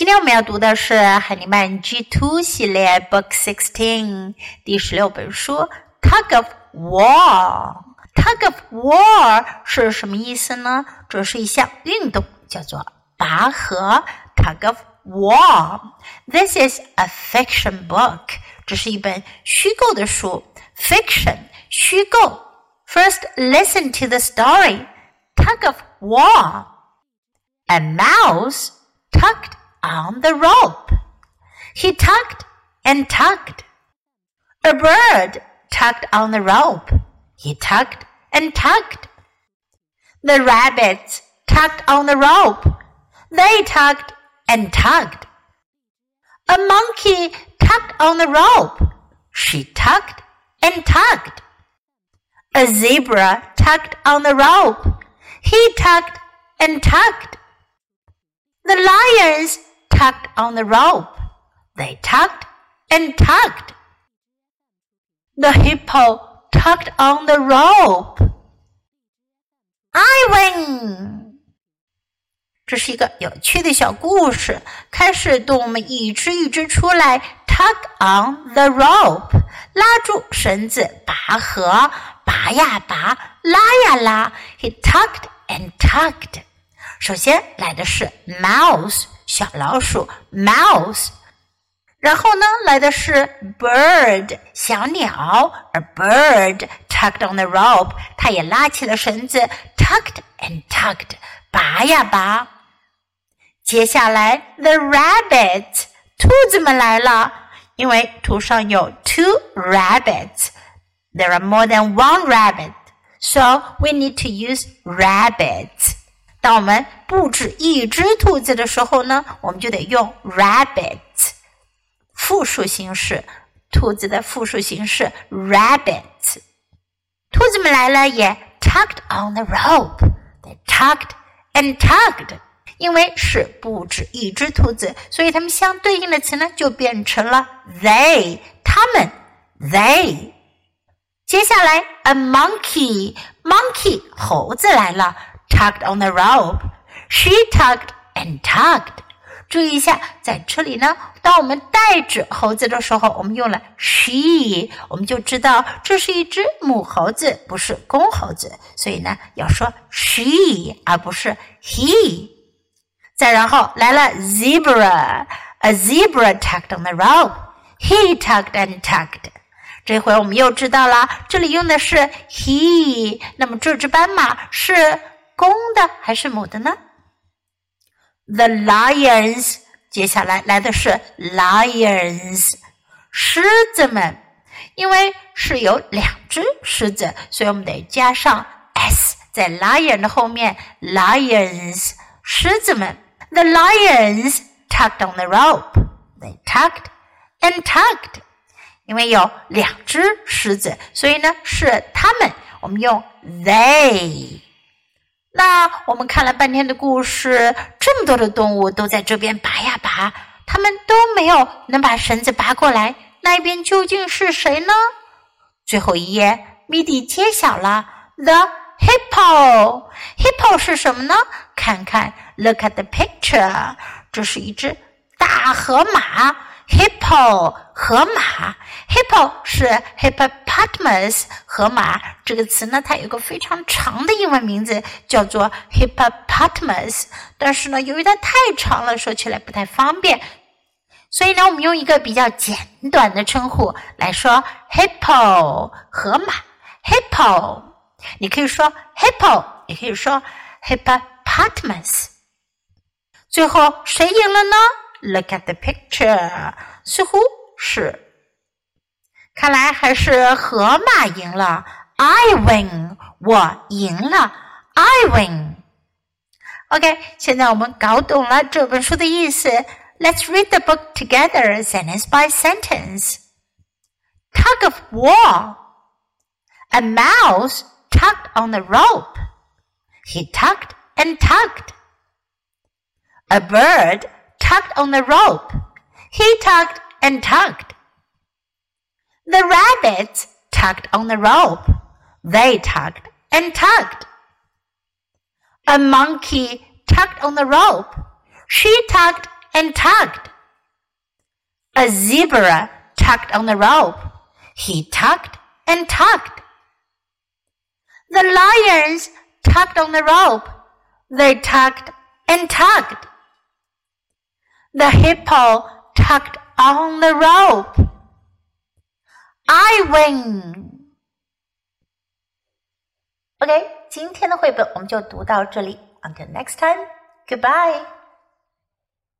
[0.00, 5.70] 今天我们要读的是海尼曼 G Two 系列 Book Sixteen 第十六本书
[6.02, 10.84] Tug of War。Tug of War 是什么意思呢？
[11.08, 12.86] 这是一项运动，叫做
[13.16, 14.04] 拔河。
[14.36, 15.80] Tug of War.
[16.30, 18.20] This is a fiction book.
[18.66, 20.44] 这是一本虚构的书。
[20.76, 21.38] Fiction
[21.70, 22.42] 虚构。
[22.86, 24.86] First, listen to the story.
[25.36, 26.66] Tug of war.
[27.68, 28.68] A mouse
[29.10, 29.49] tugged
[29.91, 30.91] on the rope.
[31.75, 32.45] He tugged
[32.85, 33.63] and tugged.
[34.63, 36.91] A bird tugged on the rope.
[37.35, 39.07] He tugged and tugged.
[40.23, 42.65] The rabbits tugged on the rope.
[43.31, 44.13] They tugged
[44.47, 45.27] and tugged.
[46.47, 48.93] A monkey tugged on the rope.
[49.31, 50.21] She tugged
[50.61, 51.41] and tugged.
[52.53, 55.03] A zebra tugged on the rope.
[55.41, 56.19] He tugged
[56.59, 57.37] and tugged.
[58.65, 59.57] The lions
[59.90, 61.18] tugged on the rope.
[61.74, 62.46] They tugged
[62.88, 63.74] and tugged.
[65.36, 66.20] The hippo
[66.52, 68.22] tugged on the rope.
[69.92, 71.40] I win.
[72.66, 74.60] 这是一个有趣的小故事。
[74.90, 79.30] 开始，动物们一只一只出来，tug on the rope，
[79.72, 81.90] 拉住绳子，拔河，
[82.24, 84.32] 拔呀拔，拉呀拉。
[84.58, 86.42] He tugged and tugged。
[86.98, 91.08] 首先来的是 mouse， 小老鼠，mouse。
[91.98, 99.40] 然后呢，来的是 bird，小鸟，a bird tugged on the rope，它也拉起了绳子，
[99.76, 101.16] tugged and tugged，
[101.50, 102.46] 拔呀拔。
[103.64, 105.64] 接下来，the rabbit，
[106.18, 107.32] 兔子们来了。
[107.76, 109.24] 因为图上有 two
[109.54, 112.72] rabbits。There are more than one rabbit,
[113.20, 115.94] so we need to use rabbits.
[116.41, 121.31] 当我们不止一只兔子的时候呢，我们就得用 rabbits。
[122.13, 123.23] 复数形式，
[123.71, 126.39] 兔子的复数形式 rabbits。
[127.31, 130.03] 兔子们来了，也 tugged on the rope.
[130.41, 131.09] They tugged
[131.53, 132.39] and tugged.
[132.77, 137.47] 因为是不止一只兔子，所以它们相对应的词呢就变成了
[137.81, 139.11] they，他们
[139.59, 140.31] they。
[141.27, 145.15] 接下来，a monkey，monkey 猴子来了
[145.51, 149.03] ，tugged on the rope，she tugged and tugged。
[149.49, 162.29] 注意一下，在这里呢，当我们代指猴子的时候，我们用了 she，我们就知道这是一只母猴子，不是公猴子，所以呢要说 she 而不是 he。
[163.17, 169.29] 再然后来了 zebra，a zebra tugged on the rope，he tugged and tugged。
[169.83, 171.97] 这回我们又知道了，这里用的是
[172.29, 174.97] he，那么这只斑马是
[175.41, 176.77] 公的还是母的呢
[178.27, 179.57] ？The lions，
[179.89, 182.53] 接下来来的是 lions，
[183.11, 183.41] 狮
[183.73, 184.21] 子们，
[184.75, 192.95] 因为是有两只狮子，所以我们得加上 s 在 lion 的后面，lions，狮子们。
[193.31, 195.73] The lions tugged on the rope.
[196.19, 196.85] They tugged
[197.39, 198.21] and tugged.
[198.85, 202.31] 因为有两只狮子，所以呢是他们。
[202.59, 203.03] 我们用
[203.43, 204.41] they。
[205.33, 210.11] 那我们看了半天的故事，这么多的动物都在这边拔呀拔，
[210.45, 212.95] 他们都没有能把绳子拔过来。
[213.21, 214.73] 那一边究竟是谁呢？
[215.65, 217.85] 最后一页，谜底揭晓了。
[218.17, 218.33] The
[218.79, 219.89] hippo。
[220.17, 221.15] hippo 是什么呢？
[221.55, 223.75] 看看，look at the picture，
[224.11, 224.75] 这是一只
[225.17, 226.35] 大河马
[226.67, 228.55] ，hippo 河马
[228.89, 229.65] ，hippo 是
[229.97, 237.05] hippo hippopotamus 河马这个词呢，它有个非常长的英文名字叫做 hippopotamus，
[237.37, 240.21] 但是呢，由于它太长了，说起来不太方便，
[241.09, 242.55] 所以呢，我们用一个比较简
[242.91, 246.33] 短的称呼来说 hippo 河马
[246.83, 247.63] hippo，
[248.19, 250.21] 你可以说 hippo，也可以说
[250.67, 252.07] hippopotamus。
[253.29, 254.55] 最后谁赢了呢
[255.01, 256.53] ？Look at the picture，
[256.83, 257.17] 似乎
[257.57, 258.10] 是。
[259.34, 261.64] 看来还是河马赢了。
[261.96, 264.32] I win，我赢了。
[264.74, 269.48] I win。OK，现在我们搞懂了这本书的意思。
[269.98, 273.18] Let's read the book together, sentence by sentence.
[274.34, 275.56] Tug of war.
[276.70, 279.18] A mouse tugged on the rope.
[280.04, 281.72] He tugged and tugged.
[283.28, 284.06] A bird
[284.38, 285.52] tugged on the rope.
[286.10, 287.74] He tugged and tugged.
[289.31, 289.47] The
[289.83, 291.65] rabbits tugged on the rope.
[292.21, 294.05] They tugged and tugged.
[295.65, 297.95] A monkey tugged on the rope.
[298.47, 300.29] She tugged and tugged.
[301.77, 303.99] A zebra tugged on the rope.
[304.53, 306.41] He tugged and tugged.
[308.09, 309.11] The lions
[309.45, 310.49] tugged on the rope.
[311.09, 311.89] They tugged
[312.27, 313.07] and tugged.
[314.73, 317.91] The hippo tugged on the rope.
[319.50, 320.96] I win.
[323.38, 325.78] OK，今天的绘本我们就读到这里。
[326.02, 326.86] Until next time,
[327.26, 327.84] goodbye.